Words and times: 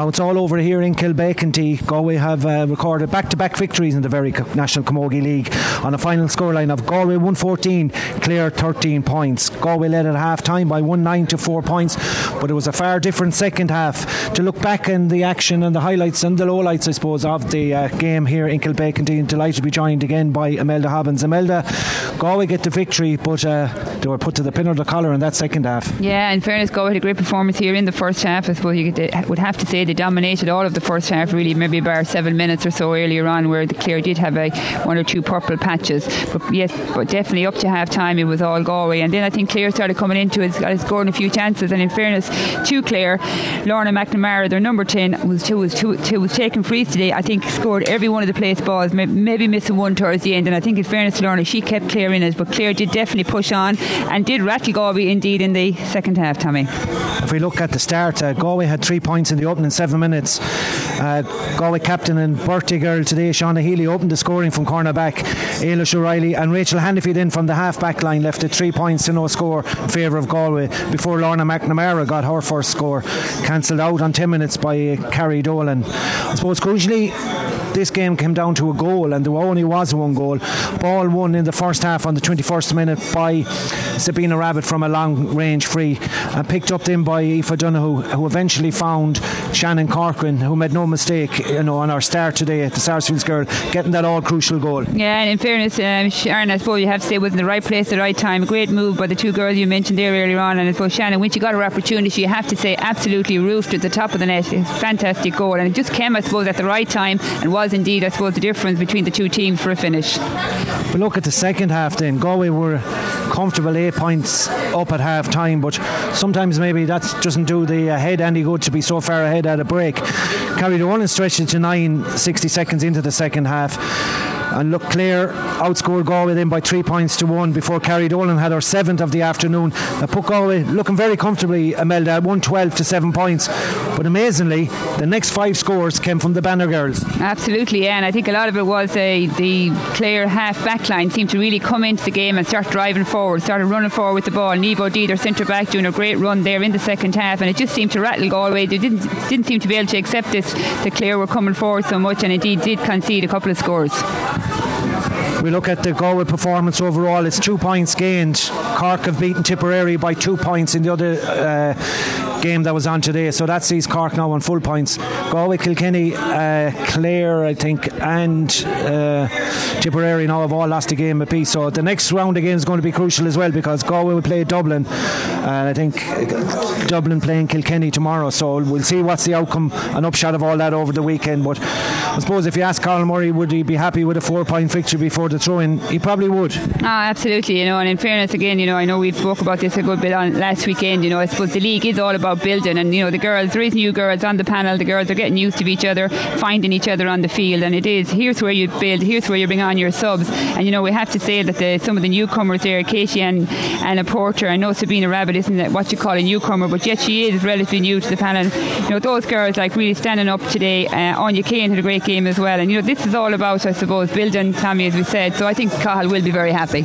Now 0.00 0.08
it's 0.08 0.18
all 0.18 0.38
over 0.38 0.56
here 0.56 0.80
in 0.80 0.94
Kilbeacanty. 0.94 1.84
Galway 1.84 2.16
have 2.16 2.46
uh, 2.46 2.64
recorded 2.66 3.10
back-to-back 3.10 3.54
victories 3.58 3.94
in 3.94 4.00
the 4.00 4.08
very 4.08 4.30
National 4.54 4.82
Camogie 4.82 5.22
League 5.22 5.52
on 5.84 5.92
a 5.92 5.98
final 5.98 6.24
scoreline 6.24 6.72
of 6.72 6.86
Galway 6.86 7.16
114, 7.16 7.90
Clare 7.90 8.48
13 8.48 9.02
points. 9.02 9.50
Galway 9.50 9.90
led 9.90 10.06
at 10.06 10.14
half 10.14 10.42
time 10.42 10.70
by 10.70 10.80
1 10.80 11.02
9 11.02 11.26
to 11.26 11.36
4 11.36 11.60
points, 11.60 11.96
but 12.40 12.50
it 12.50 12.54
was 12.54 12.66
a 12.66 12.72
far 12.72 12.98
different 12.98 13.34
second 13.34 13.70
half. 13.70 14.32
To 14.32 14.42
look 14.42 14.58
back 14.62 14.88
in 14.88 15.08
the 15.08 15.22
action 15.22 15.62
and 15.62 15.76
the 15.76 15.80
highlights 15.80 16.24
and 16.24 16.38
the 16.38 16.46
lowlights, 16.46 16.88
I 16.88 16.92
suppose, 16.92 17.26
of 17.26 17.50
the 17.50 17.74
uh, 17.74 17.88
game 17.88 18.24
here 18.24 18.48
in 18.48 18.58
Kilbeacanty, 18.58 19.18
and 19.18 19.28
delighted 19.28 19.56
to 19.56 19.62
be 19.62 19.70
joined 19.70 20.02
again 20.02 20.32
by 20.32 20.48
Imelda 20.48 20.88
Hobbins. 20.88 21.22
Imelda, 21.22 21.62
Galway 22.18 22.46
get 22.46 22.62
the 22.62 22.70
victory, 22.70 23.16
but 23.16 23.44
uh, 23.44 23.68
they 24.00 24.08
were 24.08 24.18
put 24.18 24.34
to 24.36 24.42
the 24.42 24.52
pin 24.52 24.66
of 24.66 24.76
the 24.76 24.84
collar 24.84 25.12
in 25.12 25.20
that 25.20 25.34
second 25.34 25.64
half. 25.66 26.00
Yeah, 26.00 26.30
in 26.30 26.40
fairness, 26.40 26.70
Galway 26.70 26.90
had 26.90 26.96
a 26.96 27.00
great 27.00 27.16
performance 27.16 27.58
here 27.58 27.74
in 27.74 27.84
the 27.84 27.92
first 27.92 28.22
half. 28.22 28.48
I 28.48 28.54
suppose 28.54 28.76
you 28.76 28.92
would 29.28 29.38
have 29.38 29.56
to 29.58 29.66
say 29.66 29.84
they 29.84 29.94
dominated 29.94 30.48
all 30.48 30.64
of 30.64 30.74
the 30.74 30.80
first 30.80 31.10
half, 31.10 31.32
really, 31.32 31.54
maybe 31.54 31.80
bar 31.80 32.04
seven 32.04 32.36
minutes 32.36 32.64
or 32.64 32.70
so 32.70 32.94
earlier 32.94 33.26
on, 33.26 33.48
where 33.48 33.66
the 33.66 33.74
Clare 33.74 34.00
did 34.00 34.18
have 34.18 34.36
a 34.36 34.50
one 34.84 34.96
or 34.96 35.04
two 35.04 35.22
purple 35.22 35.56
patches. 35.56 36.06
But 36.32 36.52
yes, 36.52 36.72
but 36.94 37.08
definitely 37.08 37.46
up 37.46 37.54
to 37.56 37.68
half 37.68 37.90
time 37.90 38.18
it 38.18 38.24
was 38.24 38.42
all 38.42 38.62
Galway. 38.62 39.00
And 39.00 39.12
then 39.12 39.24
I 39.24 39.30
think 39.30 39.50
Clare 39.50 39.70
started 39.70 39.96
coming 39.96 40.16
into 40.16 40.42
it, 40.42 40.52
scoring 40.80 41.08
a 41.08 41.12
few 41.12 41.30
chances. 41.30 41.72
And 41.72 41.82
in 41.82 41.90
fairness 41.90 42.28
to 42.68 42.82
Clare, 42.82 43.18
Lorna 43.66 43.92
McNamara, 43.92 44.48
their 44.48 44.60
number 44.60 44.84
10, 44.84 45.28
was, 45.28 45.46
who, 45.46 45.58
was, 45.58 45.78
who 45.80 46.20
was 46.20 46.32
taking 46.32 46.62
frees 46.62 46.90
today, 46.90 47.12
I 47.12 47.22
think 47.22 47.44
scored 47.44 47.84
every 47.84 48.08
one 48.08 48.22
of 48.22 48.26
the 48.26 48.34
place 48.34 48.60
balls, 48.60 48.92
maybe 48.92 49.48
missing 49.48 49.76
one 49.76 49.94
towards 49.94 50.22
the 50.22 50.34
end. 50.34 50.46
And 50.46 50.56
I 50.56 50.60
think 50.60 50.78
in 50.78 50.84
fairness 50.84 51.18
to 51.18 51.24
Lorna, 51.24 51.44
she 51.44 51.60
kept 51.60 51.88
Clare 51.88 52.12
in 52.12 52.22
it. 52.22 52.36
But 52.36 52.52
Clare 52.52 52.72
did 52.72 52.90
definitely 52.90 53.30
push 53.30 53.52
on 53.52 53.76
and 54.10 54.24
did 54.24 54.42
rattle 54.42 54.72
Galway 54.72 55.08
indeed 55.08 55.40
in 55.40 55.52
the 55.52 55.74
second 55.74 56.18
half, 56.18 56.38
Tommy. 56.38 56.66
If 57.22 57.32
we 57.32 57.38
look 57.38 57.60
at 57.60 57.70
the 57.70 57.78
start, 57.78 58.22
uh, 58.22 58.32
Galway 58.32 58.66
had 58.66 58.84
three 58.84 59.00
points 59.00 59.30
in 59.30 59.38
the 59.38 59.46
opening 59.46 59.70
seven 59.70 60.00
minutes. 60.00 60.40
Uh, 61.00 61.22
Galway 61.56 61.78
captain 61.78 62.18
and 62.18 62.36
birthday 62.44 62.78
girl 62.78 63.04
today, 63.04 63.30
Shauna 63.30 63.62
Healy, 63.62 63.86
opened 63.86 64.10
the 64.10 64.16
scoring 64.16 64.50
from 64.50 64.66
cornerback. 64.66 65.14
Ailish 65.60 65.94
O'Reilly 65.94 66.34
and 66.34 66.52
Rachel 66.52 66.80
Hanniffy 66.80 67.16
in 67.16 67.30
from 67.30 67.46
the 67.46 67.54
half 67.54 67.78
back 67.78 68.02
line 68.02 68.22
left 68.22 68.44
it 68.44 68.50
three 68.50 68.72
points 68.72 69.04
to 69.06 69.12
no 69.12 69.26
score 69.26 69.64
in 69.64 69.88
favour 69.88 70.16
of 70.16 70.28
Galway 70.28 70.68
before 70.90 71.20
Lorna 71.20 71.44
McNamara 71.44 72.06
got 72.06 72.24
her 72.24 72.40
first 72.40 72.70
score. 72.70 73.02
Cancelled 73.44 73.80
out 73.80 74.00
on 74.00 74.12
10 74.12 74.30
minutes 74.30 74.56
by 74.56 74.96
Carrie 75.12 75.42
Dolan. 75.42 75.84
I 75.84 76.34
suppose 76.34 76.60
crucially, 76.60 77.10
this 77.74 77.90
game 77.90 78.16
came 78.16 78.34
down 78.34 78.54
to 78.56 78.70
a 78.70 78.74
goal, 78.74 79.12
and 79.12 79.24
there 79.24 79.34
only 79.36 79.64
was 79.64 79.94
one 79.94 80.14
goal. 80.14 80.38
Ball 80.80 81.08
won 81.08 81.34
in 81.34 81.44
the 81.44 81.52
first 81.52 81.82
half 81.82 82.06
on 82.06 82.14
the 82.14 82.20
21st 82.20 82.74
minute 82.74 82.98
by 83.14 83.42
Sabina 83.98 84.36
Rabbitte 84.36 84.64
from 84.64 84.82
a 84.82 84.88
long 84.88 85.34
range 85.34 85.66
free, 85.66 85.98
and 86.34 86.48
picked 86.48 86.72
up 86.72 86.82
then 86.82 87.04
by 87.04 87.22
Aoife 87.22 87.56
Donoghue, 87.56 88.02
who 88.02 88.26
eventually 88.26 88.70
found 88.70 89.20
Shannon 89.54 89.88
Corcoran, 89.88 90.38
who 90.38 90.56
made 90.56 90.72
no 90.72 90.86
mistake, 90.86 91.38
you 91.38 91.62
know, 91.62 91.78
on 91.78 91.90
our 91.90 92.00
start 92.00 92.36
today 92.36 92.62
at 92.62 92.72
the 92.72 92.80
Sarsfields 92.80 93.24
girl, 93.24 93.44
getting 93.72 93.92
that 93.92 94.04
all 94.04 94.22
crucial 94.22 94.58
goal. 94.58 94.84
Yeah, 94.84 95.20
and 95.20 95.30
in 95.30 95.38
fairness, 95.38 95.78
um, 95.78 96.10
Sharon, 96.10 96.50
I 96.50 96.56
suppose 96.56 96.80
you 96.80 96.86
have 96.86 97.00
to 97.02 97.06
say 97.06 97.18
was 97.18 97.32
in 97.32 97.38
the 97.38 97.44
right 97.44 97.62
place 97.62 97.88
at 97.88 97.90
the 97.90 97.98
right 97.98 98.16
time. 98.16 98.44
Great 98.44 98.70
move 98.70 98.96
by 98.96 99.06
the 99.06 99.14
two 99.14 99.32
girls 99.32 99.56
you 99.56 99.66
mentioned 99.66 99.98
there 99.98 100.12
earlier 100.12 100.38
on, 100.38 100.58
and 100.58 100.68
I 100.68 100.72
suppose 100.72 100.92
Shannon, 100.92 101.20
when 101.20 101.30
she 101.30 101.40
got 101.40 101.54
her 101.54 101.64
opportunity, 101.64 102.22
you 102.22 102.28
have 102.28 102.46
to 102.48 102.56
say 102.56 102.76
absolutely 102.76 103.38
roofed 103.38 103.74
at 103.74 103.82
the 103.82 103.90
top 103.90 104.12
of 104.14 104.20
the 104.20 104.26
net. 104.26 104.46
Fantastic 104.46 105.34
goal, 105.34 105.54
and 105.54 105.66
it 105.66 105.74
just 105.74 105.92
came, 105.92 106.16
I 106.16 106.20
suppose, 106.20 106.46
at 106.46 106.56
the 106.56 106.64
right 106.64 106.88
time 106.88 107.18
and 107.20 107.52
was 107.52 107.72
indeed, 107.72 108.04
I 108.04 108.08
suppose, 108.08 108.34
the 108.34 108.40
difference 108.40 108.78
between 108.78 109.04
the 109.04 109.10
two 109.10 109.28
teams 109.28 109.60
for 109.60 109.70
a 109.70 109.76
finish. 109.76 110.18
We 110.92 110.98
look 110.98 111.16
at 111.16 111.24
the 111.24 111.30
second 111.32 111.70
half 111.70 111.96
then. 111.96 112.18
Galway 112.18 112.48
were 112.48 112.78
comfortable 113.30 113.76
eight 113.76 113.94
points 113.94 114.48
up 114.48 114.92
at 114.92 115.00
half 115.00 115.30
time, 115.30 115.60
but 115.60 115.74
sometimes 116.14 116.58
maybe 116.58 116.84
that 116.86 117.02
doesn't 117.22 117.44
do 117.44 117.66
the 117.66 117.90
uh, 117.90 117.98
head 117.98 118.20
any 118.20 118.42
good 118.42 118.62
to 118.62 118.70
be 118.70 118.80
so 118.80 119.00
far 119.00 119.24
ahead 119.24 119.39
at 119.46 119.60
a 119.60 119.64
break. 119.64 119.96
Carried 119.96 120.82
on 120.82 121.00
and 121.00 121.10
stretched 121.10 121.40
it 121.40 121.48
to 121.50 121.58
nine, 121.58 122.04
60 122.04 122.48
seconds 122.48 122.82
into 122.82 123.02
the 123.02 123.12
second 123.12 123.46
half. 123.46 124.29
And 124.52 124.70
look, 124.70 124.82
Clare 124.82 125.28
outscored 125.28 126.06
Galway 126.06 126.34
then 126.34 126.48
by 126.48 126.60
three 126.60 126.82
points 126.82 127.16
to 127.18 127.26
one 127.26 127.52
before 127.52 127.78
Carrie 127.78 128.08
Dolan 128.08 128.38
had 128.38 128.52
her 128.52 128.60
seventh 128.60 129.00
of 129.00 129.12
the 129.12 129.22
afternoon. 129.22 129.70
That 129.70 130.10
put 130.10 130.26
Galway 130.26 130.64
looking 130.64 130.96
very 130.96 131.16
comfortably, 131.16 131.72
Imelda, 131.72 132.12
at 132.12 132.22
112 132.22 132.74
to 132.76 132.84
seven 132.84 133.12
points. 133.12 133.48
But 133.96 134.06
amazingly, 134.06 134.64
the 134.98 135.06
next 135.06 135.30
five 135.30 135.56
scores 135.56 136.00
came 136.00 136.18
from 136.18 136.32
the 136.32 136.42
Banner 136.42 136.66
girls. 136.66 137.04
Absolutely, 137.20 137.84
yeah. 137.84 137.96
And 137.96 138.04
I 138.04 138.10
think 138.10 138.28
a 138.28 138.32
lot 138.32 138.48
of 138.48 138.56
it 138.56 138.66
was 138.66 138.90
uh, 138.92 139.26
the 139.36 139.70
Clare 139.94 140.26
half 140.26 140.62
back 140.64 140.88
line 140.88 141.10
seemed 141.10 141.30
to 141.30 141.38
really 141.38 141.58
come 141.58 141.84
into 141.84 142.04
the 142.04 142.10
game 142.10 142.36
and 142.36 142.46
start 142.46 142.68
driving 142.70 143.04
forward, 143.04 143.42
started 143.42 143.66
running 143.66 143.90
forward 143.90 144.14
with 144.14 144.24
the 144.24 144.30
ball. 144.30 144.56
Nebo 144.56 144.88
D, 144.88 145.06
their 145.06 145.16
centre 145.16 145.44
back, 145.44 145.70
doing 145.70 145.86
a 145.86 145.92
great 145.92 146.16
run 146.16 146.42
there 146.42 146.62
in 146.62 146.72
the 146.72 146.78
second 146.78 147.14
half. 147.14 147.40
And 147.40 147.48
it 147.48 147.56
just 147.56 147.74
seemed 147.74 147.92
to 147.92 148.00
rattle 148.00 148.28
Galway. 148.28 148.66
They 148.66 148.78
didn't, 148.78 149.02
didn't 149.28 149.46
seem 149.46 149.60
to 149.60 149.68
be 149.68 149.76
able 149.76 149.88
to 149.88 149.98
accept 149.98 150.32
this. 150.32 150.52
The 150.82 150.90
Clare 150.90 151.18
were 151.18 151.26
coming 151.26 151.54
forward 151.54 151.84
so 151.84 151.98
much 151.98 152.22
and 152.24 152.32
indeed 152.32 152.62
did 152.62 152.78
concede 152.80 153.24
a 153.24 153.28
couple 153.28 153.50
of 153.50 153.58
scores. 153.58 153.92
We 155.42 155.50
look 155.50 155.68
at 155.68 155.82
the 155.82 155.92
Galway 155.92 156.24
performance 156.24 156.80
overall. 156.82 157.24
It's 157.24 157.40
two 157.40 157.56
points 157.56 157.94
gained. 157.94 158.50
Cork 158.76 159.00
have 159.02 159.18
beaten 159.18 159.42
Tipperary 159.42 159.96
by 159.96 160.12
two 160.12 160.36
points 160.36 160.74
in 160.74 160.82
the 160.82 160.92
other 160.92 161.18
uh, 161.22 162.40
game 162.42 162.62
that 162.64 162.74
was 162.74 162.86
on 162.86 163.00
today. 163.00 163.30
So 163.30 163.46
that 163.46 163.64
sees 163.64 163.86
Cork 163.86 164.16
now 164.16 164.32
on 164.32 164.40
full 164.40 164.60
points. 164.60 164.98
Galway, 165.30 165.56
Kilkenny, 165.56 166.14
uh, 166.14 166.72
Clare, 166.88 167.44
I 167.44 167.54
think, 167.54 167.90
and 168.02 168.50
uh, 168.66 169.28
Tipperary 169.80 170.26
now 170.26 170.42
have 170.42 170.52
all 170.52 170.68
lost 170.68 170.92
a 170.92 170.94
game 170.94 171.22
apiece. 171.22 171.50
So 171.50 171.70
the 171.70 171.82
next 171.82 172.12
round 172.12 172.36
of 172.36 172.42
games 172.42 172.60
is 172.60 172.64
going 172.66 172.78
to 172.78 172.82
be 172.82 172.92
crucial 172.92 173.26
as 173.26 173.38
well 173.38 173.50
because 173.50 173.82
Galway 173.82 174.14
will 174.14 174.22
play 174.22 174.44
Dublin. 174.44 174.86
And 174.86 175.68
I 175.68 175.72
think 175.72 175.94
Dublin 176.86 177.20
playing 177.20 177.48
Kilkenny 177.48 177.90
tomorrow. 177.90 178.28
So 178.28 178.62
we'll 178.62 178.82
see 178.82 179.02
what's 179.02 179.24
the 179.24 179.34
outcome 179.34 179.72
and 179.94 180.04
upshot 180.04 180.34
of 180.34 180.42
all 180.42 180.58
that 180.58 180.74
over 180.74 180.92
the 180.92 181.02
weekend. 181.02 181.44
But 181.44 181.58
I 182.12 182.18
suppose 182.18 182.46
if 182.46 182.56
you 182.56 182.62
ask 182.62 182.82
Cathal 182.82 183.06
Murray, 183.06 183.30
would 183.30 183.52
he 183.52 183.62
be 183.62 183.76
happy 183.76 184.04
with 184.04 184.16
a 184.16 184.20
four 184.20 184.44
point 184.44 184.72
victory 184.72 184.98
before 184.98 185.28
the 185.28 185.38
throw 185.38 185.60
in? 185.60 185.78
He 185.78 186.00
probably 186.00 186.28
would. 186.28 186.52
Ah, 186.82 187.04
absolutely. 187.04 187.60
You 187.60 187.66
know, 187.66 187.78
and 187.78 187.88
in 187.88 187.98
fairness, 187.98 188.34
again, 188.34 188.58
you 188.58 188.66
know, 188.66 188.76
I 188.76 188.84
know 188.84 188.98
we 188.98 189.12
spoke 189.12 189.40
about 189.40 189.60
this 189.60 189.76
a 189.76 189.82
good 189.82 190.00
bit 190.00 190.12
on 190.12 190.34
last 190.34 190.66
weekend. 190.66 191.04
You 191.04 191.10
know, 191.10 191.20
I 191.20 191.26
suppose 191.26 191.52
the 191.52 191.60
league 191.60 191.86
is 191.86 192.00
all 192.00 192.14
about 192.14 192.42
building, 192.42 192.78
and 192.78 192.92
you 192.92 193.04
know, 193.04 193.10
the 193.10 193.18
girls, 193.18 193.52
there 193.52 193.62
is 193.62 193.74
new 193.74 193.92
girls 193.92 194.24
on 194.24 194.38
the 194.38 194.44
panel. 194.44 194.76
The 194.76 194.84
girls 194.84 195.08
are 195.08 195.14
getting 195.14 195.36
used 195.36 195.58
to 195.58 195.66
each 195.68 195.84
other, 195.84 196.08
finding 196.08 196.72
each 196.72 196.88
other 196.88 197.06
on 197.06 197.20
the 197.20 197.28
field, 197.28 197.62
and 197.62 197.76
it 197.76 197.86
is 197.86 198.10
here's 198.10 198.42
where 198.42 198.50
you 198.50 198.66
build, 198.80 199.02
here's 199.02 199.28
where 199.28 199.38
you 199.38 199.46
bring 199.46 199.60
on 199.60 199.78
your 199.78 199.92
subs. 199.92 200.28
And 200.28 200.64
you 200.64 200.72
know, 200.72 200.82
we 200.82 200.90
have 200.90 201.10
to 201.12 201.20
say 201.20 201.44
that 201.44 201.56
the, 201.56 201.78
some 201.78 201.96
of 201.96 202.02
the 202.02 202.08
newcomers 202.08 202.62
there, 202.62 202.82
Katie 202.82 203.22
and 203.22 203.48
and 203.48 204.00
a 204.00 204.04
Porter, 204.04 204.48
I 204.48 204.56
know 204.56 204.72
Sabina 204.72 205.06
Rabbitte 205.06 205.36
isn't 205.36 205.72
what 205.72 205.92
you 205.92 205.98
call 205.98 206.14
a 206.14 206.22
newcomer, 206.22 206.66
but 206.66 206.84
yet 206.86 206.98
she 206.98 207.28
is 207.30 207.44
relatively 207.44 207.80
new 207.80 208.00
to 208.00 208.10
the 208.10 208.16
panel. 208.16 208.46
You 208.84 208.90
know, 208.90 208.98
those 208.98 209.26
girls 209.26 209.56
like 209.56 209.76
really 209.76 209.94
standing 209.94 210.28
up 210.28 210.40
today. 210.48 210.88
Uh, 210.88 211.20
Anya 211.20 211.44
Kane 211.44 211.70
had 211.70 211.78
a 211.78 211.82
great 211.82 211.99
game 212.04 212.26
as 212.26 212.38
well, 212.38 212.58
and 212.60 212.70
you 212.70 212.80
know, 212.80 212.86
this 212.86 213.06
is 213.06 213.14
all 213.14 213.34
about, 213.34 213.66
I 213.66 213.72
suppose, 213.72 214.10
building 214.12 214.52
Tommy, 214.52 214.86
as 214.86 214.94
we 214.94 215.04
said. 215.04 215.34
So 215.34 215.46
I 215.46 215.54
think 215.54 215.72
Cathal 215.72 216.08
will 216.10 216.22
be 216.22 216.30
very 216.30 216.52
happy. 216.52 216.82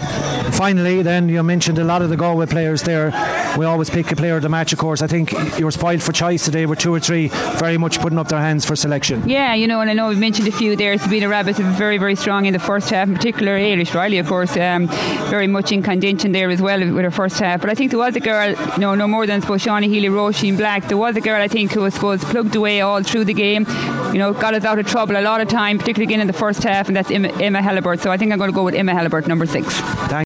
Finally, 0.51 1.01
then 1.01 1.29
you 1.29 1.41
mentioned 1.43 1.79
a 1.79 1.83
lot 1.83 2.01
of 2.01 2.09
the 2.09 2.17
Galway 2.17 2.45
players 2.45 2.83
there. 2.83 3.11
We 3.57 3.65
always 3.65 3.89
pick 3.89 4.11
a 4.11 4.15
player 4.15 4.35
of 4.35 4.41
the 4.41 4.49
match, 4.49 4.73
of 4.73 4.79
course. 4.79 5.01
I 5.01 5.07
think 5.07 5.31
you 5.57 5.65
were 5.65 5.71
spoiled 5.71 6.03
for 6.03 6.11
choice 6.11 6.43
today 6.43 6.65
with 6.65 6.79
two 6.79 6.93
or 6.93 6.99
three 6.99 7.29
very 7.57 7.77
much 7.77 7.99
putting 7.99 8.17
up 8.17 8.27
their 8.27 8.39
hands 8.39 8.65
for 8.65 8.75
selection. 8.75 9.27
Yeah, 9.27 9.53
you 9.53 9.65
know, 9.67 9.79
and 9.79 9.89
I 9.89 9.93
know 9.93 10.09
we've 10.09 10.19
mentioned 10.19 10.47
a 10.47 10.51
few 10.51 10.75
there. 10.75 10.97
Sabina 10.97 11.27
Rabbitte 11.27 11.63
very, 11.77 11.97
very 11.97 12.15
strong 12.15 12.45
in 12.45 12.53
the 12.53 12.59
first 12.59 12.89
half, 12.89 13.07
in 13.07 13.15
particular 13.15 13.57
Ailish 13.57 13.93
Riley, 13.93 14.17
of 14.17 14.27
course, 14.27 14.57
um, 14.57 14.87
very 15.29 15.47
much 15.47 15.71
in 15.71 15.81
contention 15.83 16.33
there 16.33 16.49
as 16.49 16.61
well 16.61 16.79
with 16.79 17.03
her 17.03 17.11
first 17.11 17.39
half. 17.39 17.61
But 17.61 17.69
I 17.69 17.75
think 17.75 17.91
there 17.91 17.99
was 17.99 18.15
a 18.15 18.19
girl, 18.19 18.49
you 18.49 18.77
know, 18.77 18.95
no 18.95 19.07
more 19.07 19.25
than 19.25 19.41
suppose 19.41 19.63
Shauna 19.63 19.85
Healy, 19.85 20.09
Roisin 20.09 20.57
Black. 20.57 20.87
There 20.87 20.97
was 20.97 21.15
a 21.15 21.21
girl 21.21 21.41
I 21.41 21.47
think 21.47 21.71
who 21.71 21.81
was 21.81 21.93
supposed 21.93 22.23
plugged 22.23 22.55
away 22.55 22.81
all 22.81 23.03
through 23.03 23.25
the 23.25 23.33
game. 23.33 23.65
You 24.11 24.19
know, 24.19 24.33
got 24.33 24.53
us 24.53 24.65
out 24.65 24.79
of 24.79 24.87
trouble 24.87 25.17
a 25.17 25.21
lot 25.21 25.41
of 25.41 25.47
time, 25.47 25.77
particularly 25.77 26.11
again 26.11 26.21
in 26.21 26.27
the 26.27 26.33
first 26.33 26.63
half, 26.63 26.87
and 26.87 26.95
that's 26.95 27.11
Emma, 27.11 27.29
Emma 27.41 27.59
Helebert. 27.59 27.99
So 28.01 28.11
I 28.11 28.17
think 28.17 28.31
I'm 28.31 28.37
going 28.37 28.51
to 28.51 28.55
go 28.55 28.63
with 28.63 28.75
Emma 28.75 28.93
Helebert, 28.93 29.27
number 29.27 29.45
six. 29.45 29.67
Thank 30.07 30.23